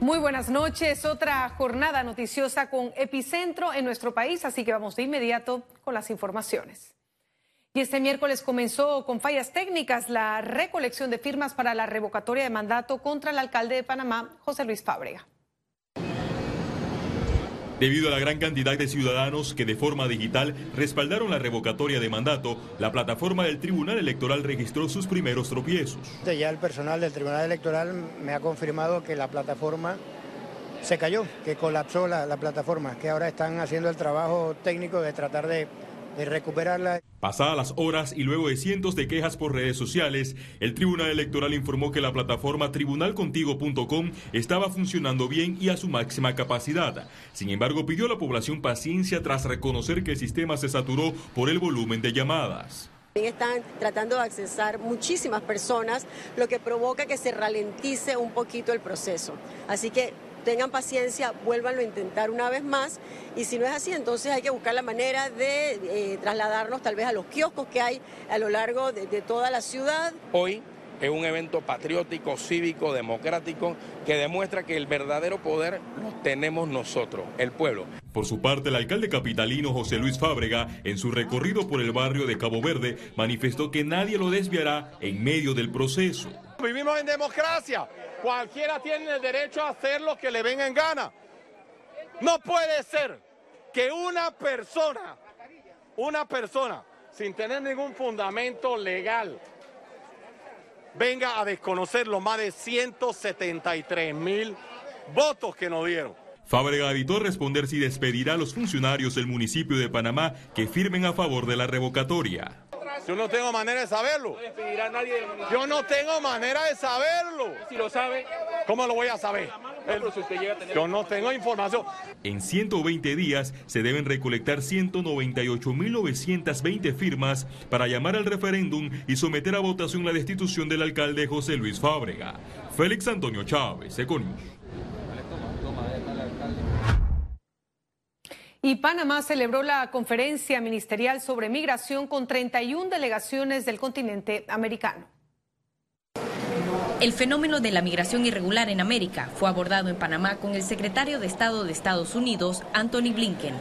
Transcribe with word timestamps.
Muy 0.00 0.18
buenas 0.18 0.50
noches. 0.50 1.06
Otra 1.06 1.48
jornada 1.48 2.02
noticiosa 2.02 2.68
con 2.68 2.92
epicentro 2.96 3.72
en 3.72 3.84
nuestro 3.86 4.12
país, 4.12 4.44
así 4.44 4.62
que 4.62 4.72
vamos 4.72 4.94
de 4.94 5.04
inmediato 5.04 5.62
con 5.82 5.94
las 5.94 6.10
informaciones. 6.10 6.94
Y 7.72 7.80
este 7.80 7.98
miércoles 8.00 8.42
comenzó 8.42 9.06
con 9.06 9.20
fallas 9.20 9.52
técnicas 9.52 10.10
la 10.10 10.42
recolección 10.42 11.10
de 11.10 11.18
firmas 11.18 11.54
para 11.54 11.74
la 11.74 11.86
revocatoria 11.86 12.44
de 12.44 12.50
mandato 12.50 13.02
contra 13.02 13.30
el 13.30 13.38
alcalde 13.38 13.76
de 13.76 13.84
Panamá, 13.84 14.36
José 14.40 14.64
Luis 14.64 14.82
Fábrega. 14.82 15.26
Debido 17.78 18.08
a 18.08 18.10
la 18.10 18.18
gran 18.18 18.38
cantidad 18.38 18.78
de 18.78 18.88
ciudadanos 18.88 19.52
que 19.52 19.66
de 19.66 19.76
forma 19.76 20.08
digital 20.08 20.54
respaldaron 20.74 21.30
la 21.30 21.38
revocatoria 21.38 22.00
de 22.00 22.08
mandato, 22.08 22.56
la 22.78 22.90
plataforma 22.90 23.44
del 23.44 23.60
Tribunal 23.60 23.98
Electoral 23.98 24.44
registró 24.44 24.88
sus 24.88 25.06
primeros 25.06 25.50
tropiezos. 25.50 25.98
Ya 26.24 26.48
el 26.48 26.56
personal 26.56 27.02
del 27.02 27.12
Tribunal 27.12 27.44
Electoral 27.44 27.92
me 28.22 28.32
ha 28.32 28.40
confirmado 28.40 29.04
que 29.04 29.14
la 29.14 29.28
plataforma 29.28 29.96
se 30.80 30.96
cayó, 30.96 31.26
que 31.44 31.56
colapsó 31.56 32.06
la, 32.06 32.24
la 32.24 32.38
plataforma, 32.38 32.96
que 32.98 33.10
ahora 33.10 33.28
están 33.28 33.60
haciendo 33.60 33.90
el 33.90 33.96
trabajo 33.96 34.56
técnico 34.64 35.02
de 35.02 35.12
tratar 35.12 35.46
de 35.46 35.68
recuperarla. 36.24 37.02
Pasadas 37.20 37.56
las 37.56 37.74
horas 37.76 38.12
y 38.14 38.24
luego 38.24 38.48
de 38.48 38.56
cientos 38.56 38.94
de 38.94 39.08
quejas 39.08 39.36
por 39.36 39.54
redes 39.54 39.76
sociales, 39.76 40.36
el 40.60 40.74
Tribunal 40.74 41.10
Electoral 41.10 41.54
informó 41.54 41.90
que 41.90 42.02
la 42.02 42.12
plataforma 42.12 42.72
tribunalcontigo.com 42.72 44.12
estaba 44.32 44.68
funcionando 44.68 45.26
bien 45.26 45.56
y 45.58 45.70
a 45.70 45.78
su 45.78 45.88
máxima 45.88 46.34
capacidad. 46.34 47.08
Sin 47.32 47.48
embargo, 47.48 47.86
pidió 47.86 48.06
a 48.06 48.10
la 48.10 48.18
población 48.18 48.60
paciencia 48.60 49.22
tras 49.22 49.46
reconocer 49.46 50.04
que 50.04 50.12
el 50.12 50.16
sistema 50.18 50.56
se 50.58 50.68
saturó 50.68 51.14
por 51.34 51.48
el 51.48 51.58
volumen 51.58 52.02
de 52.02 52.12
llamadas. 52.12 52.90
Están 53.14 53.62
tratando 53.78 54.16
de 54.16 54.22
accesar 54.22 54.78
muchísimas 54.78 55.40
personas, 55.40 56.06
lo 56.36 56.48
que 56.48 56.58
provoca 56.58 57.06
que 57.06 57.16
se 57.16 57.32
ralentice 57.32 58.18
un 58.18 58.32
poquito 58.32 58.74
el 58.74 58.80
proceso. 58.80 59.32
Así 59.68 59.88
que 59.88 60.12
tengan 60.46 60.70
paciencia, 60.70 61.34
vuélvanlo 61.44 61.80
a 61.80 61.84
intentar 61.84 62.30
una 62.30 62.48
vez 62.48 62.62
más 62.62 63.00
y 63.34 63.44
si 63.44 63.58
no 63.58 63.66
es 63.66 63.72
así, 63.72 63.90
entonces 63.90 64.30
hay 64.30 64.42
que 64.42 64.50
buscar 64.50 64.74
la 64.74 64.82
manera 64.82 65.28
de 65.28 65.72
eh, 65.72 66.18
trasladarnos 66.22 66.82
tal 66.82 66.94
vez 66.94 67.04
a 67.04 67.12
los 67.12 67.26
kioscos 67.26 67.66
que 67.66 67.80
hay 67.80 68.00
a 68.30 68.38
lo 68.38 68.48
largo 68.48 68.92
de, 68.92 69.08
de 69.08 69.22
toda 69.22 69.50
la 69.50 69.60
ciudad. 69.60 70.12
Hoy 70.30 70.62
es 71.00 71.10
un 71.10 71.24
evento 71.24 71.62
patriótico, 71.62 72.36
cívico, 72.36 72.92
democrático, 72.92 73.76
que 74.06 74.14
demuestra 74.14 74.62
que 74.62 74.76
el 74.76 74.86
verdadero 74.86 75.42
poder 75.42 75.80
lo 76.00 76.14
tenemos 76.22 76.68
nosotros, 76.68 77.26
el 77.38 77.50
pueblo. 77.50 77.84
Por 78.12 78.24
su 78.24 78.40
parte, 78.40 78.68
el 78.68 78.76
alcalde 78.76 79.08
capitalino 79.08 79.72
José 79.72 79.98
Luis 79.98 80.16
Fábrega, 80.16 80.68
en 80.84 80.96
su 80.96 81.10
recorrido 81.10 81.68
por 81.68 81.80
el 81.80 81.90
barrio 81.90 82.24
de 82.24 82.38
Cabo 82.38 82.62
Verde, 82.62 82.96
manifestó 83.16 83.72
que 83.72 83.82
nadie 83.82 84.16
lo 84.16 84.30
desviará 84.30 84.92
en 85.00 85.24
medio 85.24 85.54
del 85.54 85.70
proceso. 85.70 86.30
Vivimos 86.66 86.98
en 86.98 87.06
democracia 87.06 87.88
Cualquiera 88.22 88.80
tiene 88.80 89.14
el 89.14 89.20
derecho 89.22 89.62
a 89.62 89.70
hacer 89.70 90.00
lo 90.00 90.16
que 90.16 90.30
le 90.30 90.42
venga 90.42 90.66
en 90.66 90.74
gana. 90.74 91.12
No 92.20 92.40
puede 92.40 92.82
ser 92.82 93.20
que 93.72 93.92
una 93.92 94.30
persona, 94.30 95.16
una 95.96 96.26
persona, 96.26 96.82
sin 97.12 97.34
tener 97.34 97.62
ningún 97.62 97.94
fundamento 97.94 98.76
legal, 98.76 99.38
venga 100.94 101.38
a 101.38 101.44
desconocer 101.44 102.08
los 102.08 102.22
más 102.22 102.38
de 102.38 102.50
173 102.50 104.14
mil 104.14 104.56
votos 105.14 105.54
que 105.54 105.68
nos 105.68 105.86
dieron. 105.86 106.14
Fábrega 106.46 106.90
evitó 106.90 107.18
responder 107.18 107.66
si 107.66 107.78
despedirá 107.78 108.34
a 108.34 108.36
los 108.36 108.54
funcionarios 108.54 109.14
del 109.14 109.26
municipio 109.26 109.76
de 109.76 109.88
Panamá 109.88 110.34
que 110.54 110.66
firmen 110.66 111.04
a 111.04 111.12
favor 111.12 111.46
de 111.46 111.56
la 111.56 111.66
revocatoria. 111.66 112.65
Yo 113.06 113.14
no 113.14 113.28
tengo 113.28 113.52
manera 113.52 113.80
de 113.80 113.86
saberlo. 113.86 114.36
Yo 115.52 115.66
no 115.66 115.84
tengo 115.84 116.18
manera 116.20 116.64
de 116.64 116.74
saberlo. 116.74 117.52
Si 117.68 117.76
lo 117.76 117.88
sabe. 117.88 118.26
¿Cómo 118.66 118.84
lo 118.86 118.94
voy 118.94 119.08
a 119.08 119.16
saber? 119.16 119.48
Yo 120.74 120.88
no 120.88 121.06
tengo 121.06 121.32
información. 121.32 121.84
En 122.24 122.40
120 122.40 123.14
días 123.14 123.54
se 123.66 123.82
deben 123.82 124.04
recolectar 124.04 124.58
198.920 124.58 126.96
firmas 126.96 127.46
para 127.70 127.86
llamar 127.86 128.16
al 128.16 128.24
referéndum 128.24 128.90
y 129.06 129.14
someter 129.16 129.54
a 129.54 129.60
votación 129.60 130.04
la 130.04 130.12
destitución 130.12 130.68
del 130.68 130.82
alcalde 130.82 131.28
José 131.28 131.56
Luis 131.56 131.78
Fábrega. 131.78 132.34
Félix 132.76 133.06
Antonio 133.06 133.44
Chávez, 133.44 133.96
Econius. 133.98 134.40
Y 138.66 138.74
Panamá 138.74 139.22
celebró 139.22 139.62
la 139.62 139.92
conferencia 139.92 140.60
ministerial 140.60 141.20
sobre 141.20 141.48
migración 141.48 142.08
con 142.08 142.26
31 142.26 142.90
delegaciones 142.90 143.64
del 143.64 143.78
continente 143.78 144.44
americano. 144.48 145.06
El 146.98 147.12
fenómeno 147.12 147.60
de 147.60 147.72
la 147.72 147.82
migración 147.82 148.24
irregular 148.24 148.70
en 148.70 148.80
América 148.80 149.28
fue 149.36 149.50
abordado 149.50 149.90
en 149.90 149.96
Panamá 149.96 150.36
con 150.36 150.54
el 150.54 150.62
secretario 150.62 151.20
de 151.20 151.26
Estado 151.26 151.62
de 151.62 151.70
Estados 151.70 152.14
Unidos, 152.14 152.62
Anthony 152.72 153.12
Blinken. 153.14 153.54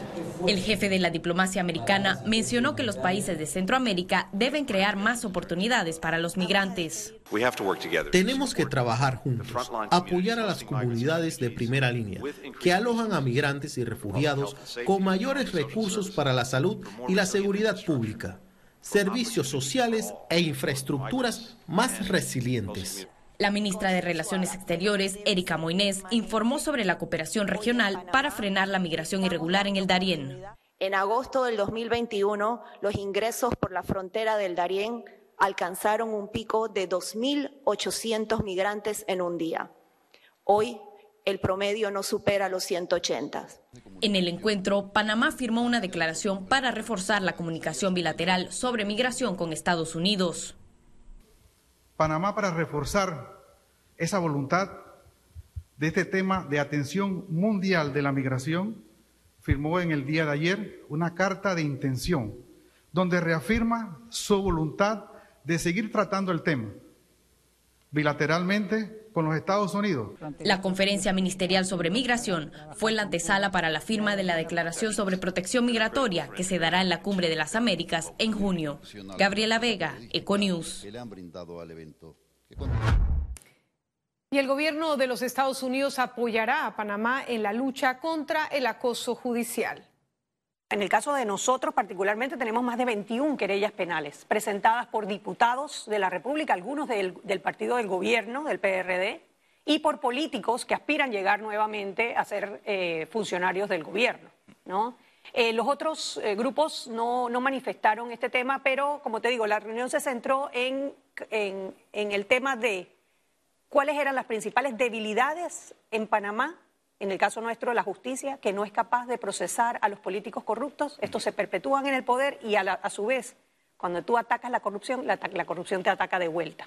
El 0.47 0.59
jefe 0.59 0.87
de 0.87 0.99
la 0.99 1.09
diplomacia 1.09 1.59
americana 1.59 2.21
mencionó 2.25 2.77
que 2.77 2.83
los 2.83 2.95
países 2.95 3.37
de 3.37 3.45
Centroamérica 3.45 4.29
deben 4.31 4.63
crear 4.63 4.95
más 4.95 5.25
oportunidades 5.25 5.99
para 5.99 6.17
los 6.17 6.37
migrantes. 6.37 7.13
Tenemos 8.13 8.53
que 8.53 8.65
trabajar 8.65 9.17
juntos, 9.17 9.69
apoyar 9.91 10.39
a 10.39 10.45
las 10.45 10.63
comunidades 10.63 11.37
de 11.37 11.49
primera 11.49 11.91
línea, 11.91 12.21
que 12.61 12.71
alojan 12.71 13.11
a 13.11 13.19
migrantes 13.19 13.77
y 13.77 13.83
refugiados 13.83 14.55
con 14.85 15.03
mayores 15.03 15.51
recursos 15.51 16.09
para 16.09 16.31
la 16.31 16.45
salud 16.45 16.85
y 17.09 17.15
la 17.15 17.25
seguridad 17.25 17.83
pública, 17.83 18.39
servicios 18.79 19.49
sociales 19.49 20.13
e 20.29 20.39
infraestructuras 20.39 21.57
más 21.67 22.07
resilientes. 22.07 23.09
La 23.37 23.51
ministra 23.51 23.91
de 23.91 24.01
Relaciones 24.01 24.53
Exteriores, 24.53 25.19
Erika 25.25 25.57
Moines, 25.57 26.03
informó 26.09 26.57
sobre 26.59 26.85
la 26.85 26.97
cooperación 26.97 27.47
regional 27.47 28.05
para 28.11 28.31
frenar 28.31 28.69
la 28.69 28.79
migración 28.79 29.25
irregular 29.25 29.67
en 29.67 29.75
el 29.75 29.87
Darién. 29.87 30.43
En 30.79 30.93
agosto 30.93 31.43
del 31.43 31.57
2021, 31.57 32.63
los 32.81 32.95
ingresos 32.95 33.55
por 33.55 33.71
la 33.71 33.83
frontera 33.83 34.37
del 34.37 34.55
Darién 34.55 35.03
alcanzaron 35.37 36.13
un 36.13 36.29
pico 36.29 36.69
de 36.69 36.87
2.800 36.87 38.43
migrantes 38.43 39.03
en 39.07 39.21
un 39.21 39.37
día. 39.37 39.71
Hoy, 40.45 40.79
el 41.25 41.39
promedio 41.39 41.91
no 41.91 42.03
supera 42.03 42.47
los 42.49 42.63
180. 42.63 43.47
En 44.01 44.15
el 44.15 44.27
encuentro, 44.27 44.93
Panamá 44.93 45.31
firmó 45.31 45.63
una 45.63 45.81
declaración 45.81 46.45
para 46.45 46.71
reforzar 46.71 47.21
la 47.21 47.35
comunicación 47.35 47.93
bilateral 47.93 48.53
sobre 48.53 48.85
migración 48.85 49.35
con 49.35 49.51
Estados 49.51 49.95
Unidos. 49.95 50.55
Panamá 51.97 52.35
para 52.35 52.51
reforzar 52.51 53.39
esa 53.97 54.19
voluntad 54.19 54.69
de 55.77 55.87
este 55.87 56.05
tema 56.05 56.45
de 56.49 56.59
atención 56.59 57.25
mundial 57.29 57.93
de 57.93 58.01
la 58.01 58.11
migración, 58.11 58.83
firmó 59.41 59.79
en 59.79 59.91
el 59.91 60.05
día 60.05 60.25
de 60.25 60.31
ayer 60.31 60.83
una 60.89 61.15
carta 61.15 61.55
de 61.55 61.61
intención 61.61 62.33
donde 62.91 63.19
reafirma 63.19 63.99
su 64.09 64.41
voluntad 64.41 65.05
de 65.43 65.59
seguir 65.59 65.91
tratando 65.91 66.31
el 66.31 66.43
tema 66.43 66.69
bilateralmente 67.91 69.04
con 69.15 69.25
los 69.25 69.35
Estados 69.37 69.73
Unidos. 69.73 70.09
La 70.39 70.61
conferencia 70.61 71.13
ministerial 71.13 71.65
sobre 71.65 71.89
migración 71.89 72.51
fue 72.75 72.91
la 72.91 73.03
antesala 73.03 73.49
para 73.49 73.69
la 73.69 73.79
firma 73.79 74.17
de 74.17 74.23
la 74.23 74.35
Declaración 74.35 74.93
sobre 74.93 75.17
Protección 75.17 75.65
Migratoria 75.65 76.27
que 76.27 76.43
se 76.43 76.59
dará 76.59 76.81
en 76.81 76.89
la 76.89 77.01
Cumbre 77.01 77.29
de 77.29 77.37
las 77.37 77.55
Américas 77.55 78.11
en 78.17 78.33
junio. 78.33 78.81
Gabriela 79.17 79.57
Vega, 79.57 79.97
Econews. 80.11 80.85
Y 84.31 84.37
el 84.37 84.47
gobierno 84.47 84.97
de 84.97 85.07
los 85.07 85.21
Estados 85.21 85.63
Unidos 85.63 85.97
apoyará 85.97 86.67
a 86.67 86.75
Panamá 86.75 87.23
en 87.25 87.41
la 87.41 87.53
lucha 87.53 87.99
contra 87.99 88.47
el 88.47 88.67
acoso 88.67 89.15
judicial. 89.15 89.87
En 90.69 90.81
el 90.81 90.89
caso 90.89 91.13
de 91.13 91.25
nosotros 91.25 91.75
particularmente 91.75 92.37
tenemos 92.37 92.63
más 92.63 92.77
de 92.79 92.85
21 92.85 93.37
querellas 93.37 93.71
penales 93.71 94.25
presentadas 94.25 94.87
por 94.87 95.05
diputados 95.05 95.85
de 95.85 95.99
la 95.99 96.09
República, 96.09 96.53
algunos 96.53 96.87
del, 96.87 97.13
partido 97.41 97.77
del 97.77 97.87
gobierno, 97.87 98.43
del 98.43 98.59
PRD, 98.59 99.21
y 99.63 99.79
por 99.79 99.99
políticos 99.99 100.65
que 100.65 100.73
aspiran 100.73 101.11
llegar 101.11 101.39
nuevamente 101.39 102.15
a 102.15 102.25
ser 102.25 102.61
eh, 102.65 103.07
funcionarios 103.11 103.69
del 103.69 103.83
gobierno. 103.83 104.27
¿no? 104.65 104.97
Eh, 105.33 105.53
los 105.53 105.67
otros 105.67 106.19
eh, 106.23 106.33
grupos 106.33 106.87
no, 106.87 107.29
manifestaron 107.29 108.11
este 108.11 108.31
tema, 108.31 108.63
pero 108.63 109.01
como 109.03 109.21
te 109.21 109.29
digo, 109.29 109.45
la 109.45 109.59
reunión 109.59 109.91
se 109.91 109.99
centró 109.99 110.49
en, 110.51 110.93
en 111.29 111.75
el 111.93 112.25
tema 112.25 112.55
de 112.55 112.91
cuáles 113.69 113.97
eran 113.97 114.15
las 114.15 114.25
principales 114.25 114.75
debilidades 114.75 115.75
en 115.91 116.07
Panamá 116.07 116.59
en 117.05 117.11
el 117.11 117.17
caso 117.19 117.39
nuestro, 117.39 117.73
la 117.73 117.83
justicia, 117.83 118.39
que 118.39 118.51
no 118.51 118.65
es 118.65 118.71
capaz 118.71 119.05
de 119.05 119.17
procesar 119.17 119.77
a 119.81 119.89
los 119.89 119.99
políticos 119.99 120.43
corruptos, 120.43 120.97
estos 121.01 121.23
se 121.23 121.31
perpetúan 121.31 121.85
en 121.85 121.93
el 121.93 122.03
poder 122.03 122.39
y 122.41 122.55
a, 122.55 122.89
su 122.89 123.05
vez, 123.05 123.37
cuando 123.77 124.03
tú 124.03 124.17
atacas 124.17 124.51
la 124.51 124.59
corrupción, 124.59 125.05
la, 125.05 125.19
la 125.31 125.45
corrupción 125.45 125.83
te 125.83 125.91
ataca 125.91 126.19
de 126.19 126.27
vuelta. 126.27 126.65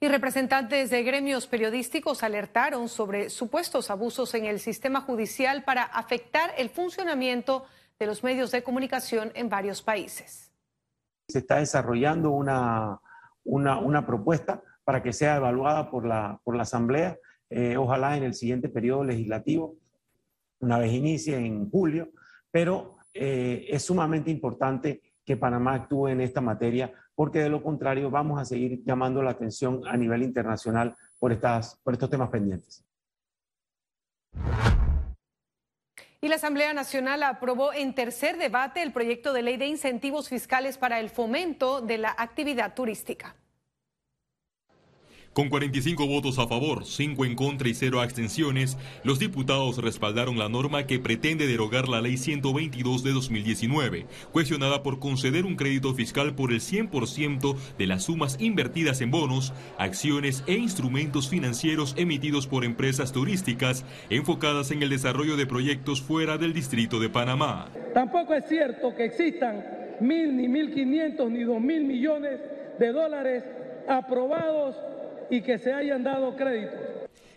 Y 0.00 0.08
representantes 0.08 0.90
de 0.90 1.02
gremios 1.02 1.46
periodísticos 1.46 2.22
alertaron 2.22 2.88
sobre 2.88 3.30
supuestos 3.30 3.90
abusos 3.90 4.34
en 4.34 4.44
el 4.44 4.60
sistema 4.60 5.00
judicial 5.00 5.64
para 5.64 5.82
afectar 5.82 6.52
el 6.56 6.68
funcionamiento 6.70 7.64
de 7.98 8.06
los 8.06 8.22
medios 8.22 8.50
de 8.52 8.62
comunicación 8.62 9.32
en 9.34 9.48
varios 9.48 9.82
países. 9.82 10.52
Se 11.28 11.38
está 11.38 11.56
desarrollando 11.56 12.30
una, 12.30 13.00
una, 13.44 13.78
una 13.78 14.06
propuesta 14.06 14.62
para 14.84 15.02
que 15.02 15.12
sea 15.12 15.36
evaluada 15.36 15.90
por 15.90 16.06
la, 16.06 16.40
por 16.44 16.56
la 16.56 16.62
Asamblea, 16.62 17.18
eh, 17.50 17.76
ojalá 17.76 18.16
en 18.16 18.24
el 18.24 18.34
siguiente 18.34 18.68
periodo 18.68 19.04
legislativo, 19.04 19.76
una 20.60 20.78
vez 20.78 20.92
inicie 20.92 21.36
en 21.36 21.70
julio, 21.70 22.10
pero 22.50 22.96
eh, 23.12 23.66
es 23.68 23.84
sumamente 23.84 24.30
importante 24.30 25.02
que 25.24 25.36
Panamá 25.36 25.74
actúe 25.74 26.08
en 26.08 26.20
esta 26.20 26.40
materia, 26.40 26.92
porque 27.14 27.40
de 27.40 27.48
lo 27.48 27.62
contrario 27.62 28.10
vamos 28.10 28.40
a 28.40 28.44
seguir 28.44 28.82
llamando 28.84 29.22
la 29.22 29.30
atención 29.30 29.82
a 29.86 29.96
nivel 29.96 30.22
internacional 30.22 30.94
por, 31.18 31.32
estas, 31.32 31.80
por 31.82 31.94
estos 31.94 32.10
temas 32.10 32.28
pendientes. 32.30 32.84
Y 36.20 36.28
la 36.28 36.36
Asamblea 36.36 36.72
Nacional 36.72 37.22
aprobó 37.22 37.74
en 37.74 37.94
tercer 37.94 38.38
debate 38.38 38.82
el 38.82 38.92
proyecto 38.92 39.34
de 39.34 39.42
ley 39.42 39.58
de 39.58 39.66
incentivos 39.66 40.30
fiscales 40.30 40.78
para 40.78 40.98
el 40.98 41.10
fomento 41.10 41.82
de 41.82 41.98
la 41.98 42.14
actividad 42.16 42.74
turística. 42.74 43.36
Con 45.34 45.48
45 45.48 46.06
votos 46.06 46.38
a 46.38 46.46
favor, 46.46 46.86
5 46.86 47.24
en 47.24 47.34
contra 47.34 47.68
y 47.68 47.74
0 47.74 48.00
abstenciones, 48.00 48.78
los 49.02 49.18
diputados 49.18 49.78
respaldaron 49.78 50.38
la 50.38 50.48
norma 50.48 50.86
que 50.86 51.00
pretende 51.00 51.48
derogar 51.48 51.88
la 51.88 52.00
Ley 52.00 52.18
122 52.18 53.02
de 53.02 53.10
2019, 53.10 54.06
cuestionada 54.30 54.84
por 54.84 55.00
conceder 55.00 55.44
un 55.44 55.56
crédito 55.56 55.92
fiscal 55.92 56.36
por 56.36 56.52
el 56.52 56.60
100% 56.60 57.56
de 57.76 57.86
las 57.88 58.04
sumas 58.04 58.36
invertidas 58.40 59.00
en 59.00 59.10
bonos, 59.10 59.52
acciones 59.76 60.44
e 60.46 60.52
instrumentos 60.52 61.28
financieros 61.28 61.94
emitidos 61.98 62.46
por 62.46 62.64
empresas 62.64 63.10
turísticas 63.10 63.84
enfocadas 64.10 64.70
en 64.70 64.84
el 64.84 64.90
desarrollo 64.90 65.36
de 65.36 65.46
proyectos 65.46 66.00
fuera 66.00 66.38
del 66.38 66.52
Distrito 66.52 67.00
de 67.00 67.08
Panamá. 67.08 67.72
Tampoco 67.92 68.34
es 68.34 68.44
cierto 68.46 68.94
que 68.94 69.06
existan 69.06 69.64
mil, 69.98 70.36
ni 70.36 70.46
mil 70.46 70.72
quinientos, 70.72 71.28
ni 71.28 71.42
dos 71.42 71.60
mil 71.60 71.82
millones 71.82 72.38
de 72.78 72.92
dólares 72.92 73.42
aprobados 73.88 74.76
y 75.34 75.42
que 75.42 75.58
se 75.58 75.72
hayan 75.72 76.04
dado 76.04 76.36
créditos. 76.36 76.78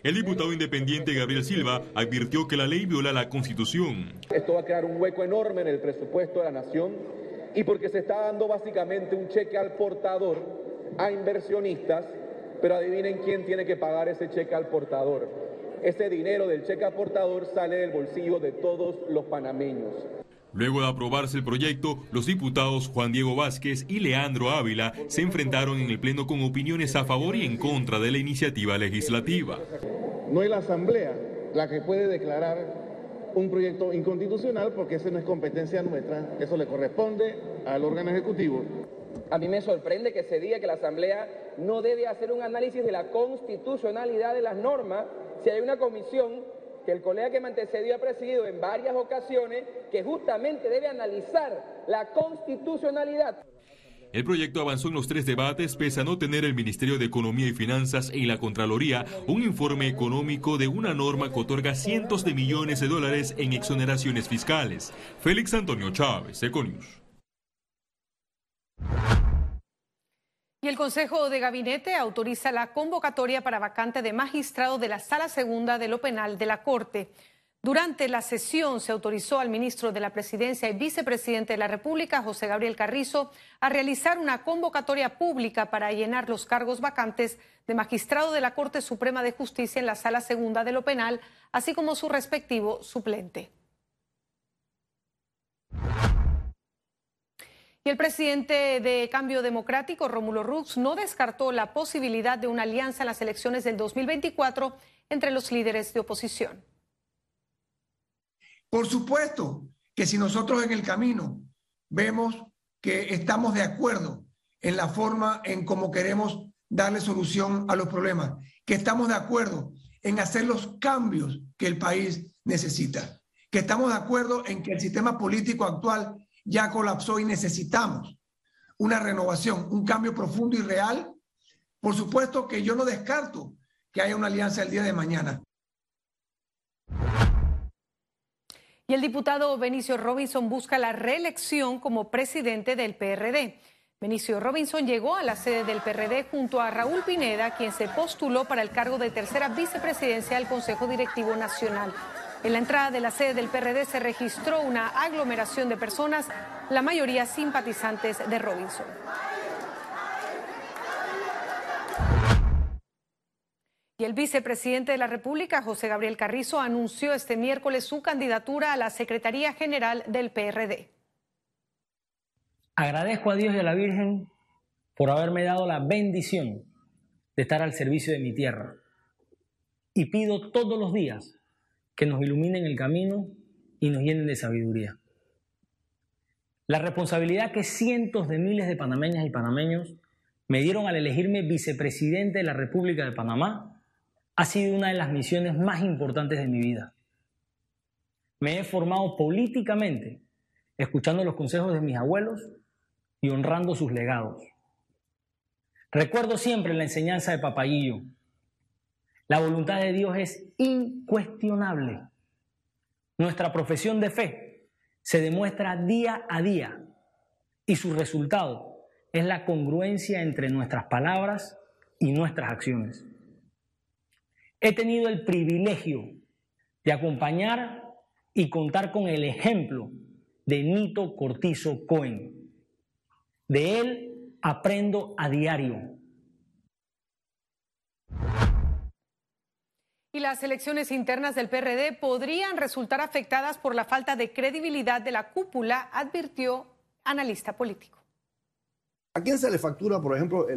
El 0.04 0.14
diputado 0.14 0.52
independiente 0.52 1.12
Gabriel 1.14 1.42
Silva 1.42 1.82
advirtió 1.96 2.46
que 2.46 2.56
la 2.56 2.68
ley 2.68 2.86
viola 2.86 3.12
la 3.12 3.28
Constitución. 3.28 4.12
Esto 4.32 4.54
va 4.54 4.60
a 4.60 4.64
crear 4.64 4.84
un 4.84 5.00
hueco 5.00 5.24
enorme 5.24 5.62
en 5.62 5.66
el 5.66 5.80
presupuesto 5.80 6.38
de 6.38 6.44
la 6.44 6.62
nación 6.62 6.92
y 7.56 7.64
porque 7.64 7.88
se 7.88 7.98
está 7.98 8.20
dando 8.20 8.46
básicamente 8.46 9.16
un 9.16 9.28
cheque 9.28 9.58
al 9.58 9.72
portador, 9.72 10.38
a 10.96 11.10
inversionistas, 11.10 12.04
pero 12.62 12.76
adivinen 12.76 13.18
quién 13.24 13.44
tiene 13.44 13.66
que 13.66 13.74
pagar 13.74 14.08
ese 14.08 14.30
cheque 14.30 14.54
al 14.54 14.68
portador. 14.68 15.28
Ese 15.82 16.08
dinero 16.08 16.46
del 16.46 16.64
cheque 16.64 16.84
al 16.84 16.92
portador 16.92 17.46
sale 17.52 17.76
del 17.78 17.90
bolsillo 17.90 18.38
de 18.38 18.52
todos 18.52 18.94
los 19.10 19.24
panameños. 19.24 19.92
Luego 20.54 20.80
de 20.80 20.88
aprobarse 20.88 21.36
el 21.36 21.44
proyecto, 21.44 21.98
los 22.10 22.26
diputados 22.26 22.88
Juan 22.88 23.12
Diego 23.12 23.36
Vázquez 23.36 23.84
y 23.86 24.00
Leandro 24.00 24.50
Ávila 24.50 24.94
se 25.08 25.20
enfrentaron 25.20 25.78
en 25.78 25.90
el 25.90 26.00
Pleno 26.00 26.26
con 26.26 26.42
opiniones 26.42 26.96
a 26.96 27.04
favor 27.04 27.36
y 27.36 27.44
en 27.44 27.58
contra 27.58 27.98
de 27.98 28.10
la 28.10 28.18
iniciativa 28.18 28.78
legislativa. 28.78 29.58
No 30.30 30.42
es 30.42 30.48
la 30.48 30.58
Asamblea 30.58 31.12
la 31.54 31.68
que 31.68 31.82
puede 31.82 32.06
declarar 32.06 32.88
un 33.34 33.50
proyecto 33.50 33.92
inconstitucional 33.92 34.72
porque 34.72 34.96
esa 34.96 35.10
no 35.10 35.18
es 35.18 35.24
competencia 35.24 35.82
nuestra, 35.82 36.36
eso 36.40 36.56
le 36.56 36.66
corresponde 36.66 37.36
al 37.66 37.84
órgano 37.84 38.10
ejecutivo. 38.10 38.64
A 39.30 39.38
mí 39.38 39.48
me 39.48 39.60
sorprende 39.60 40.12
que 40.12 40.22
se 40.24 40.40
diga 40.40 40.60
que 40.60 40.66
la 40.66 40.74
Asamblea 40.74 41.28
no 41.58 41.82
debe 41.82 42.06
hacer 42.06 42.32
un 42.32 42.42
análisis 42.42 42.84
de 42.84 42.92
la 42.92 43.10
constitucionalidad 43.10 44.34
de 44.34 44.42
las 44.42 44.56
normas 44.56 45.04
si 45.44 45.50
hay 45.50 45.60
una 45.60 45.76
comisión 45.76 46.42
que 46.84 46.92
el 46.92 47.02
colega 47.02 47.30
que 47.30 47.40
me 47.40 47.48
antecedió 47.48 47.96
ha 47.96 47.98
presidido 47.98 48.46
en 48.46 48.60
varias 48.60 48.94
ocasiones, 48.96 49.64
que 49.90 50.02
justamente 50.02 50.68
debe 50.68 50.88
analizar 50.88 51.84
la 51.86 52.06
constitucionalidad. 52.10 53.44
El 54.10 54.24
proyecto 54.24 54.62
avanzó 54.62 54.88
en 54.88 54.94
los 54.94 55.06
tres 55.06 55.26
debates 55.26 55.76
pese 55.76 56.00
a 56.00 56.04
no 56.04 56.16
tener 56.16 56.46
el 56.46 56.54
Ministerio 56.54 56.96
de 56.96 57.04
Economía 57.04 57.46
y 57.46 57.52
Finanzas 57.52 58.10
y 58.12 58.24
la 58.24 58.38
Contraloría 58.38 59.04
un 59.26 59.42
informe 59.42 59.86
económico 59.86 60.56
de 60.56 60.66
una 60.66 60.94
norma 60.94 61.30
que 61.30 61.40
otorga 61.40 61.74
cientos 61.74 62.24
de 62.24 62.32
millones 62.32 62.80
de 62.80 62.88
dólares 62.88 63.34
en 63.36 63.52
exoneraciones 63.52 64.26
fiscales. 64.26 64.94
Félix 65.20 65.52
Antonio 65.52 65.90
Chávez, 65.90 66.42
Econius. 66.42 67.02
Y 70.60 70.66
el 70.66 70.76
Consejo 70.76 71.30
de 71.30 71.38
Gabinete 71.38 71.94
autoriza 71.94 72.50
la 72.50 72.72
convocatoria 72.72 73.42
para 73.42 73.60
vacante 73.60 74.02
de 74.02 74.12
magistrado 74.12 74.78
de 74.78 74.88
la 74.88 74.98
Sala 74.98 75.28
Segunda 75.28 75.78
de 75.78 75.86
lo 75.86 76.00
Penal 76.00 76.36
de 76.36 76.46
la 76.46 76.64
Corte. 76.64 77.12
Durante 77.62 78.08
la 78.08 78.22
sesión 78.22 78.80
se 78.80 78.90
autorizó 78.90 79.38
al 79.38 79.50
ministro 79.50 79.92
de 79.92 80.00
la 80.00 80.10
Presidencia 80.10 80.68
y 80.68 80.72
vicepresidente 80.72 81.52
de 81.52 81.58
la 81.58 81.68
República, 81.68 82.24
José 82.24 82.48
Gabriel 82.48 82.74
Carrizo, 82.74 83.30
a 83.60 83.68
realizar 83.68 84.18
una 84.18 84.42
convocatoria 84.42 85.16
pública 85.16 85.66
para 85.66 85.92
llenar 85.92 86.28
los 86.28 86.44
cargos 86.44 86.80
vacantes 86.80 87.38
de 87.68 87.74
magistrado 87.74 88.32
de 88.32 88.40
la 88.40 88.56
Corte 88.56 88.82
Suprema 88.82 89.22
de 89.22 89.30
Justicia 89.30 89.78
en 89.78 89.86
la 89.86 89.94
Sala 89.94 90.20
Segunda 90.20 90.64
de 90.64 90.72
lo 90.72 90.82
Penal, 90.82 91.20
así 91.52 91.72
como 91.72 91.94
su 91.94 92.08
respectivo 92.08 92.82
suplente. 92.82 93.52
Y 97.88 97.90
el 97.90 97.96
presidente 97.96 98.80
de 98.80 99.08
Cambio 99.10 99.40
Democrático, 99.40 100.08
Rómulo 100.08 100.42
Rux, 100.42 100.76
no 100.76 100.94
descartó 100.94 101.52
la 101.52 101.72
posibilidad 101.72 102.36
de 102.36 102.46
una 102.46 102.64
alianza 102.64 103.02
en 103.02 103.06
las 103.06 103.22
elecciones 103.22 103.64
del 103.64 103.78
2024 103.78 104.76
entre 105.08 105.30
los 105.30 105.50
líderes 105.50 105.94
de 105.94 106.00
oposición. 106.00 106.62
Por 108.68 108.86
supuesto 108.86 109.70
que 109.94 110.04
si 110.04 110.18
nosotros 110.18 110.62
en 110.62 110.72
el 110.72 110.82
camino 110.82 111.40
vemos 111.88 112.36
que 112.82 113.14
estamos 113.14 113.54
de 113.54 113.62
acuerdo 113.62 114.22
en 114.60 114.76
la 114.76 114.88
forma 114.88 115.40
en 115.46 115.64
cómo 115.64 115.90
queremos 115.90 116.46
darle 116.68 117.00
solución 117.00 117.64
a 117.70 117.74
los 117.74 117.88
problemas, 117.88 118.32
que 118.66 118.74
estamos 118.74 119.08
de 119.08 119.14
acuerdo 119.14 119.72
en 120.02 120.20
hacer 120.20 120.44
los 120.44 120.76
cambios 120.78 121.40
que 121.56 121.66
el 121.66 121.78
país 121.78 122.26
necesita, 122.44 123.22
que 123.50 123.60
estamos 123.60 123.88
de 123.88 123.96
acuerdo 123.96 124.44
en 124.44 124.62
que 124.62 124.72
el 124.72 124.80
sistema 124.80 125.16
político 125.16 125.64
actual 125.64 126.27
ya 126.48 126.70
colapsó 126.70 127.18
y 127.18 127.24
necesitamos 127.24 128.16
una 128.78 128.98
renovación, 128.98 129.68
un 129.70 129.84
cambio 129.84 130.14
profundo 130.14 130.56
y 130.56 130.62
real. 130.62 131.12
Por 131.80 131.94
supuesto 131.94 132.48
que 132.48 132.62
yo 132.62 132.74
no 132.74 132.84
descarto 132.84 133.52
que 133.92 134.00
haya 134.00 134.16
una 134.16 134.28
alianza 134.28 134.62
el 134.62 134.70
día 134.70 134.82
de 134.82 134.92
mañana. 134.92 135.42
Y 138.86 138.94
el 138.94 139.02
diputado 139.02 139.58
Benicio 139.58 139.98
Robinson 139.98 140.48
busca 140.48 140.78
la 140.78 140.92
reelección 140.92 141.78
como 141.78 142.10
presidente 142.10 142.74
del 142.74 142.96
PRD. 142.96 143.60
Benicio 144.00 144.40
Robinson 144.40 144.86
llegó 144.86 145.16
a 145.16 145.22
la 145.22 145.36
sede 145.36 145.64
del 145.64 145.82
PRD 145.82 146.24
junto 146.30 146.60
a 146.60 146.70
Raúl 146.70 147.02
Pineda, 147.02 147.56
quien 147.56 147.72
se 147.72 147.88
postuló 147.88 148.46
para 148.46 148.62
el 148.62 148.70
cargo 148.70 148.96
de 148.96 149.10
tercera 149.10 149.48
vicepresidencia 149.50 150.38
del 150.38 150.48
Consejo 150.48 150.86
Directivo 150.86 151.36
Nacional. 151.36 151.92
En 152.44 152.52
la 152.52 152.58
entrada 152.58 152.92
de 152.92 153.00
la 153.00 153.10
sede 153.10 153.34
del 153.34 153.48
PRD 153.48 153.84
se 153.84 153.98
registró 153.98 154.60
una 154.60 154.88
aglomeración 154.88 155.68
de 155.68 155.76
personas, 155.76 156.28
la 156.70 156.82
mayoría 156.82 157.26
simpatizantes 157.26 158.18
de 158.30 158.38
Robinson. 158.38 158.86
Y 164.00 164.04
el 164.04 164.12
vicepresidente 164.12 164.92
de 164.92 164.98
la 164.98 165.08
República, 165.08 165.62
José 165.62 165.88
Gabriel 165.88 166.16
Carrizo, 166.16 166.60
anunció 166.60 167.12
este 167.12 167.36
miércoles 167.36 167.84
su 167.84 168.02
candidatura 168.02 168.72
a 168.72 168.76
la 168.76 168.90
Secretaría 168.90 169.52
General 169.54 170.04
del 170.06 170.30
PRD. 170.30 170.92
Agradezco 172.76 173.32
a 173.32 173.34
Dios 173.34 173.52
y 173.56 173.58
a 173.58 173.64
la 173.64 173.74
Virgen 173.74 174.28
por 174.94 175.10
haberme 175.10 175.42
dado 175.42 175.66
la 175.66 175.80
bendición 175.80 176.62
de 177.34 177.42
estar 177.42 177.62
al 177.62 177.72
servicio 177.72 178.12
de 178.12 178.20
mi 178.20 178.32
tierra. 178.32 178.76
Y 179.92 180.12
pido 180.12 180.52
todos 180.52 180.78
los 180.78 180.92
días 180.92 181.37
que 181.98 182.06
nos 182.06 182.22
iluminen 182.22 182.64
el 182.64 182.76
camino 182.76 183.26
y 183.80 183.90
nos 183.90 184.02
llenen 184.02 184.28
de 184.28 184.36
sabiduría. 184.36 184.98
La 186.68 186.78
responsabilidad 186.78 187.50
que 187.50 187.64
cientos 187.64 188.28
de 188.28 188.38
miles 188.38 188.68
de 188.68 188.76
panameñas 188.76 189.26
y 189.26 189.30
panameños 189.30 189.96
me 190.46 190.60
dieron 190.60 190.86
al 190.86 190.94
elegirme 190.94 191.42
vicepresidente 191.42 192.38
de 192.38 192.44
la 192.44 192.52
República 192.52 193.04
de 193.04 193.10
Panamá 193.10 193.82
ha 194.36 194.44
sido 194.44 194.76
una 194.76 194.88
de 194.88 194.94
las 194.94 195.10
misiones 195.10 195.58
más 195.58 195.82
importantes 195.82 196.38
de 196.38 196.46
mi 196.46 196.60
vida. 196.60 196.94
Me 198.38 198.60
he 198.60 198.64
formado 198.64 199.16
políticamente, 199.16 200.20
escuchando 200.76 201.24
los 201.24 201.34
consejos 201.34 201.72
de 201.72 201.80
mis 201.80 201.96
abuelos 201.96 202.48
y 203.20 203.30
honrando 203.30 203.74
sus 203.74 203.90
legados. 203.90 204.44
Recuerdo 205.90 206.36
siempre 206.36 206.74
la 206.74 206.84
enseñanza 206.84 207.32
de 207.32 207.40
Papayillo, 207.40 208.02
la 209.28 209.40
voluntad 209.40 209.80
de 209.80 209.92
Dios 209.92 210.16
es 210.16 210.48
incuestionable. 210.56 212.00
Nuestra 213.18 213.52
profesión 213.52 214.00
de 214.00 214.10
fe 214.10 214.68
se 215.02 215.20
demuestra 215.20 215.76
día 215.76 216.24
a 216.28 216.40
día 216.40 216.82
y 217.66 217.76
su 217.76 217.92
resultado 217.92 218.86
es 219.12 219.24
la 219.24 219.44
congruencia 219.44 220.22
entre 220.22 220.48
nuestras 220.48 220.84
palabras 220.86 221.58
y 221.98 222.12
nuestras 222.12 222.50
acciones. 222.50 223.04
He 224.60 224.72
tenido 224.72 225.08
el 225.08 225.24
privilegio 225.24 226.10
de 226.84 226.92
acompañar 226.92 227.84
y 228.32 228.48
contar 228.48 228.92
con 228.92 229.08
el 229.08 229.24
ejemplo 229.24 229.90
de 230.46 230.62
Nito 230.62 231.14
Cortizo 231.16 231.86
Cohen. 231.86 232.50
De 233.46 233.78
él 233.78 234.34
aprendo 234.40 235.14
a 235.18 235.28
diario 235.28 235.97
Y 240.18 240.20
las 240.20 240.42
elecciones 240.42 240.90
internas 240.90 241.36
del 241.36 241.48
PRD 241.48 241.92
podrían 241.92 242.56
resultar 242.56 243.00
afectadas 243.00 243.56
por 243.56 243.76
la 243.76 243.84
falta 243.84 244.16
de 244.16 244.32
credibilidad 244.32 245.00
de 245.00 245.12
la 245.12 245.30
cúpula, 245.30 245.88
advirtió 245.92 246.66
analista 247.04 247.56
político. 247.56 248.02
¿A 249.14 249.20
quién 249.20 249.38
se 249.38 249.48
le 249.48 249.60
factura, 249.60 250.02
por 250.02 250.16
ejemplo, 250.16 250.48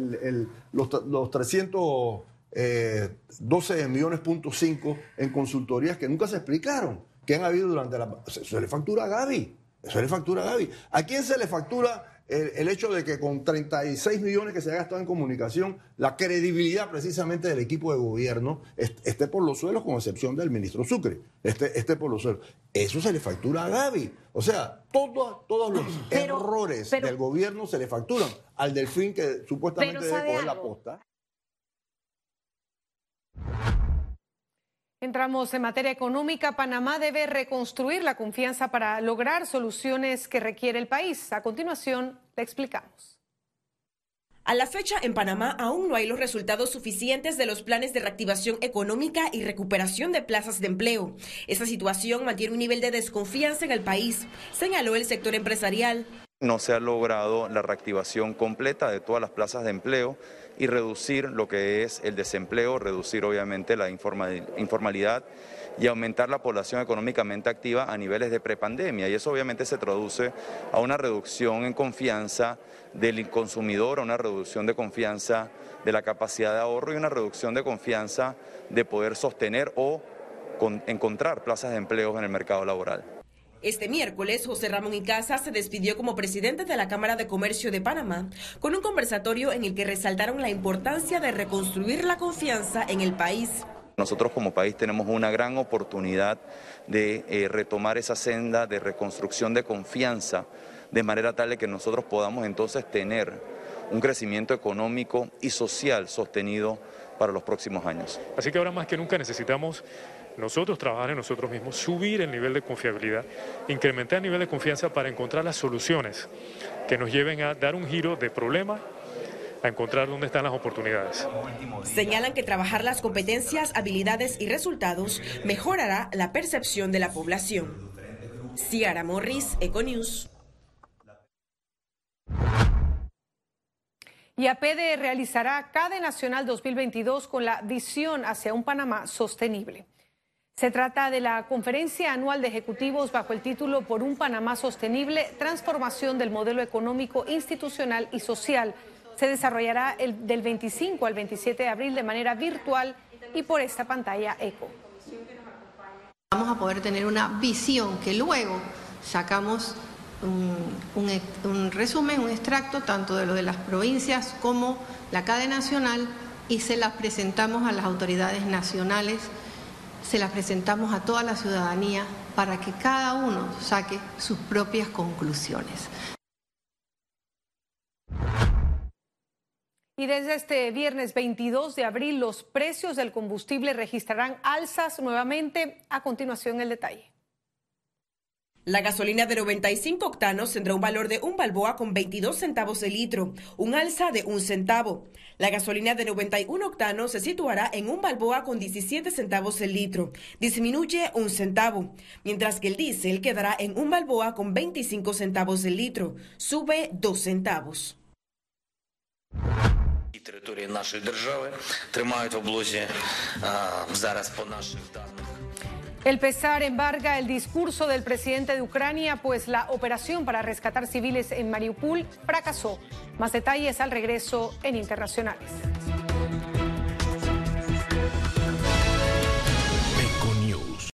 los, 0.72 1.04
los 1.06 1.30
312 1.30 2.24
eh, 2.54 3.88
millones 3.88 4.18
punto 4.18 4.50
cinco 4.50 4.98
en 5.16 5.30
consultorías 5.30 5.96
que 5.96 6.08
nunca 6.08 6.26
se 6.26 6.38
explicaron, 6.38 7.04
que 7.24 7.36
han 7.36 7.44
habido 7.44 7.68
durante 7.68 7.96
la... 7.96 8.16
Se 8.26 8.60
le 8.60 8.66
factura 8.66 9.04
a 9.04 9.06
Gaby, 9.06 9.56
se 9.84 10.02
le 10.02 10.08
factura 10.08 10.42
a 10.42 10.46
Gaby. 10.46 10.70
¿A 10.90 11.06
quién 11.06 11.22
se 11.22 11.38
le 11.38 11.46
factura 11.46 12.11
el, 12.28 12.68
hecho 12.68 12.88
de 12.88 13.04
que 13.04 13.18
con 13.20 13.44
36 13.44 14.20
millones 14.20 14.54
que 14.54 14.60
se 14.60 14.70
ha 14.72 14.76
gastado 14.76 15.00
en 15.00 15.06
comunicación, 15.06 15.78
la 15.96 16.16
credibilidad 16.16 16.90
precisamente 16.90 17.48
del 17.48 17.58
equipo 17.58 17.92
de 17.92 17.98
gobierno 17.98 18.62
esté 18.76 19.28
por 19.28 19.42
los 19.42 19.58
suelos, 19.58 19.84
con 19.84 19.96
excepción 19.96 20.36
del 20.36 20.50
ministro 20.50 20.84
Sucre, 20.84 21.20
esté, 21.42 21.78
esté 21.78 21.96
por 21.96 22.10
los 22.10 22.22
suelos. 22.22 22.46
Eso 22.72 23.00
se 23.00 23.12
le 23.12 23.20
factura 23.20 23.66
a 23.66 23.68
Gaby. 23.68 24.12
O 24.32 24.40
sea, 24.40 24.82
todos 24.92 25.72
los 25.72 25.84
errores 26.10 26.90
del 26.90 27.16
gobierno 27.16 27.66
se 27.66 27.78
le 27.78 27.86
facturan 27.86 28.28
al 28.56 28.72
delfín 28.72 29.12
que 29.12 29.44
supuestamente 29.46 30.04
debe 30.04 30.26
coger 30.26 30.44
la 30.44 30.60
posta. 30.60 31.00
Entramos 35.02 35.52
en 35.52 35.62
materia 35.62 35.90
económica. 35.90 36.52
Panamá 36.52 37.00
debe 37.00 37.26
reconstruir 37.26 38.04
la 38.04 38.16
confianza 38.16 38.68
para 38.68 39.00
lograr 39.00 39.48
soluciones 39.48 40.28
que 40.28 40.38
requiere 40.38 40.78
el 40.78 40.86
país. 40.86 41.32
A 41.32 41.42
continuación, 41.42 42.20
le 42.36 42.42
explicamos. 42.44 43.18
A 44.44 44.54
la 44.54 44.68
fecha, 44.68 44.94
en 45.02 45.12
Panamá 45.12 45.56
aún 45.58 45.88
no 45.88 45.96
hay 45.96 46.06
los 46.06 46.20
resultados 46.20 46.70
suficientes 46.70 47.36
de 47.36 47.46
los 47.46 47.62
planes 47.62 47.92
de 47.92 47.98
reactivación 47.98 48.58
económica 48.60 49.22
y 49.32 49.42
recuperación 49.42 50.12
de 50.12 50.22
plazas 50.22 50.60
de 50.60 50.68
empleo. 50.68 51.16
Esta 51.48 51.66
situación 51.66 52.24
mantiene 52.24 52.52
un 52.52 52.60
nivel 52.60 52.80
de 52.80 52.92
desconfianza 52.92 53.64
en 53.64 53.72
el 53.72 53.80
país, 53.80 54.28
señaló 54.52 54.94
el 54.94 55.04
sector 55.04 55.34
empresarial. 55.34 56.06
No 56.42 56.58
se 56.58 56.72
ha 56.72 56.80
logrado 56.80 57.48
la 57.48 57.62
reactivación 57.62 58.34
completa 58.34 58.90
de 58.90 58.98
todas 58.98 59.20
las 59.20 59.30
plazas 59.30 59.62
de 59.62 59.70
empleo 59.70 60.16
y 60.58 60.66
reducir 60.66 61.30
lo 61.30 61.46
que 61.46 61.84
es 61.84 62.00
el 62.02 62.16
desempleo, 62.16 62.80
reducir 62.80 63.24
obviamente 63.24 63.76
la 63.76 63.88
informalidad 63.88 65.22
y 65.78 65.86
aumentar 65.86 66.28
la 66.28 66.42
población 66.42 66.82
económicamente 66.82 67.48
activa 67.48 67.84
a 67.84 67.96
niveles 67.96 68.32
de 68.32 68.40
prepandemia. 68.40 69.08
Y 69.08 69.14
eso 69.14 69.30
obviamente 69.30 69.64
se 69.64 69.78
traduce 69.78 70.32
a 70.72 70.80
una 70.80 70.96
reducción 70.96 71.64
en 71.64 71.74
confianza 71.74 72.58
del 72.92 73.30
consumidor, 73.30 74.00
a 74.00 74.02
una 74.02 74.16
reducción 74.16 74.66
de 74.66 74.74
confianza 74.74 75.48
de 75.84 75.92
la 75.92 76.02
capacidad 76.02 76.54
de 76.54 76.60
ahorro 76.60 76.92
y 76.92 76.96
una 76.96 77.08
reducción 77.08 77.54
de 77.54 77.62
confianza 77.62 78.34
de 78.68 78.84
poder 78.84 79.14
sostener 79.14 79.72
o 79.76 80.02
encontrar 80.88 81.44
plazas 81.44 81.70
de 81.70 81.76
empleo 81.76 82.18
en 82.18 82.24
el 82.24 82.30
mercado 82.30 82.64
laboral. 82.64 83.11
Este 83.62 83.88
miércoles, 83.88 84.44
José 84.44 84.68
Ramón 84.68 84.92
Icaza 84.92 85.38
se 85.38 85.52
despidió 85.52 85.96
como 85.96 86.16
presidente 86.16 86.64
de 86.64 86.76
la 86.76 86.88
Cámara 86.88 87.14
de 87.14 87.28
Comercio 87.28 87.70
de 87.70 87.80
Panamá 87.80 88.28
con 88.58 88.74
un 88.74 88.82
conversatorio 88.82 89.52
en 89.52 89.62
el 89.62 89.76
que 89.76 89.84
resaltaron 89.84 90.40
la 90.40 90.48
importancia 90.48 91.20
de 91.20 91.30
reconstruir 91.30 92.04
la 92.04 92.16
confianza 92.16 92.84
en 92.88 93.00
el 93.00 93.14
país. 93.14 93.64
Nosotros 93.96 94.32
como 94.32 94.52
país 94.52 94.76
tenemos 94.76 95.06
una 95.06 95.30
gran 95.30 95.58
oportunidad 95.58 96.40
de 96.88 97.24
eh, 97.28 97.46
retomar 97.46 97.98
esa 97.98 98.16
senda 98.16 98.66
de 98.66 98.80
reconstrucción 98.80 99.54
de 99.54 99.62
confianza 99.62 100.44
de 100.90 101.04
manera 101.04 101.32
tal 101.32 101.50
de 101.50 101.56
que 101.56 101.68
nosotros 101.68 102.04
podamos 102.06 102.44
entonces 102.44 102.84
tener 102.90 103.32
un 103.92 104.00
crecimiento 104.00 104.54
económico 104.54 105.28
y 105.40 105.50
social 105.50 106.08
sostenido 106.08 106.80
para 107.16 107.32
los 107.32 107.44
próximos 107.44 107.86
años. 107.86 108.20
Así 108.36 108.50
que 108.50 108.58
ahora 108.58 108.72
más 108.72 108.88
que 108.88 108.96
nunca 108.96 109.16
necesitamos 109.16 109.84
nosotros 110.36 110.78
trabajar 110.78 111.10
en 111.10 111.16
nosotros 111.16 111.50
mismos, 111.50 111.76
subir 111.76 112.20
el 112.20 112.30
nivel 112.30 112.54
de 112.54 112.62
confiabilidad, 112.62 113.24
incrementar 113.68 114.18
el 114.18 114.22
nivel 114.22 114.40
de 114.40 114.48
confianza 114.48 114.92
para 114.92 115.08
encontrar 115.08 115.44
las 115.44 115.56
soluciones 115.56 116.28
que 116.88 116.98
nos 116.98 117.12
lleven 117.12 117.42
a 117.42 117.54
dar 117.54 117.74
un 117.74 117.86
giro 117.86 118.16
de 118.16 118.30
problema 118.30 118.80
a 119.62 119.68
encontrar 119.68 120.08
dónde 120.08 120.26
están 120.26 120.44
las 120.44 120.52
oportunidades. 120.52 121.28
Señalan 121.84 122.34
que 122.34 122.42
trabajar 122.42 122.82
las 122.82 123.00
competencias, 123.00 123.72
habilidades 123.76 124.40
y 124.40 124.48
resultados 124.48 125.22
mejorará 125.44 126.10
la 126.12 126.32
percepción 126.32 126.90
de 126.90 126.98
la 126.98 127.12
población. 127.12 127.92
Ciara 128.56 129.04
Morris, 129.04 129.56
Econews. 129.60 130.28
Y 134.36 134.46
APD 134.46 134.96
realizará 134.98 135.70
CADE 135.72 136.00
Nacional 136.00 136.46
2022 136.46 137.28
con 137.28 137.44
la 137.44 137.60
visión 137.62 138.24
hacia 138.24 138.54
un 138.54 138.64
Panamá 138.64 139.06
sostenible. 139.06 139.86
Se 140.56 140.70
trata 140.70 141.10
de 141.10 141.20
la 141.20 141.46
conferencia 141.48 142.12
anual 142.12 142.40
de 142.40 142.48
ejecutivos 142.48 143.10
bajo 143.10 143.32
el 143.32 143.40
título 143.40 143.82
Por 143.82 144.02
un 144.02 144.16
Panamá 144.16 144.54
Sostenible, 144.54 145.34
transformación 145.38 146.18
del 146.18 146.30
modelo 146.30 146.62
económico, 146.62 147.24
institucional 147.26 148.08
y 148.12 148.20
social. 148.20 148.74
Se 149.16 149.26
desarrollará 149.26 149.96
el, 149.98 150.26
del 150.26 150.42
25 150.42 151.04
al 151.06 151.14
27 151.14 151.62
de 151.64 151.68
abril 151.68 151.94
de 151.94 152.02
manera 152.02 152.34
virtual 152.34 152.94
y 153.34 153.42
por 153.42 153.60
esta 153.60 153.86
pantalla 153.86 154.36
ECO. 154.38 154.68
Vamos 156.32 156.56
a 156.56 156.58
poder 156.58 156.80
tener 156.80 157.06
una 157.06 157.28
visión 157.40 157.98
que 157.98 158.14
luego 158.14 158.60
sacamos 159.02 159.74
un, 160.22 161.20
un 161.44 161.72
resumen, 161.72 162.20
un 162.20 162.30
extracto 162.30 162.82
tanto 162.82 163.16
de 163.16 163.26
lo 163.26 163.34
de 163.34 163.42
las 163.42 163.56
provincias 163.56 164.34
como 164.40 164.78
la 165.10 165.24
cadena 165.24 165.56
nacional 165.56 166.06
y 166.48 166.60
se 166.60 166.76
las 166.76 166.92
presentamos 166.92 167.68
a 167.68 167.72
las 167.72 167.84
autoridades 167.84 168.44
nacionales 168.44 169.18
se 170.02 170.18
las 170.18 170.30
presentamos 170.30 170.92
a 170.92 171.04
toda 171.04 171.22
la 171.22 171.36
ciudadanía 171.36 172.04
para 172.34 172.60
que 172.60 172.72
cada 172.72 173.14
uno 173.14 173.48
saque 173.60 173.98
sus 174.18 174.38
propias 174.38 174.88
conclusiones. 174.88 175.88
Y 179.96 180.06
desde 180.06 180.34
este 180.34 180.70
viernes 180.72 181.14
22 181.14 181.76
de 181.76 181.84
abril 181.84 182.18
los 182.18 182.42
precios 182.42 182.96
del 182.96 183.12
combustible 183.12 183.72
registrarán 183.72 184.36
alzas 184.42 184.98
nuevamente. 185.00 185.84
A 185.90 186.02
continuación 186.02 186.60
el 186.60 186.70
detalle. 186.70 187.11
La 188.64 188.80
gasolina 188.80 189.26
de 189.26 189.34
95 189.34 190.06
octanos 190.06 190.52
tendrá 190.52 190.72
un 190.76 190.80
valor 190.80 191.08
de 191.08 191.18
un 191.20 191.36
balboa 191.36 191.74
con 191.74 191.94
22 191.94 192.36
centavos 192.36 192.78
de 192.78 192.90
litro, 192.90 193.34
un 193.56 193.74
alza 193.74 194.12
de 194.12 194.22
un 194.22 194.40
centavo. 194.40 195.08
La 195.36 195.50
gasolina 195.50 195.96
de 195.96 196.04
91 196.04 196.64
octanos 196.64 197.10
se 197.10 197.18
situará 197.18 197.68
en 197.72 197.90
un 197.90 198.00
balboa 198.00 198.44
con 198.44 198.60
17 198.60 199.10
centavos 199.10 199.60
el 199.62 199.72
litro, 199.72 200.12
disminuye 200.38 201.10
un 201.14 201.28
centavo, 201.28 201.92
mientras 202.22 202.60
que 202.60 202.68
el 202.68 202.76
diésel 202.76 203.20
quedará 203.20 203.56
en 203.58 203.76
un 203.76 203.90
balboa 203.90 204.36
con 204.36 204.54
25 204.54 205.12
centavos 205.12 205.64
el 205.64 205.76
litro, 205.76 206.14
sube 206.36 206.90
dos 206.92 207.18
centavos. 207.22 207.96
El 216.04 216.18
pesar 216.18 216.64
embarga 216.64 217.20
el 217.20 217.28
discurso 217.28 217.86
del 217.86 218.02
presidente 218.02 218.54
de 218.54 218.62
Ucrania, 218.62 219.20
pues 219.22 219.46
la 219.46 219.70
operación 219.70 220.24
para 220.24 220.42
rescatar 220.42 220.88
civiles 220.88 221.30
en 221.30 221.48
Mariupol 221.48 222.06
fracasó. 222.26 222.80
Más 223.18 223.30
detalles 223.30 223.80
al 223.80 223.92
regreso 223.92 224.52
en 224.64 224.74
Internacionales. 224.74 225.48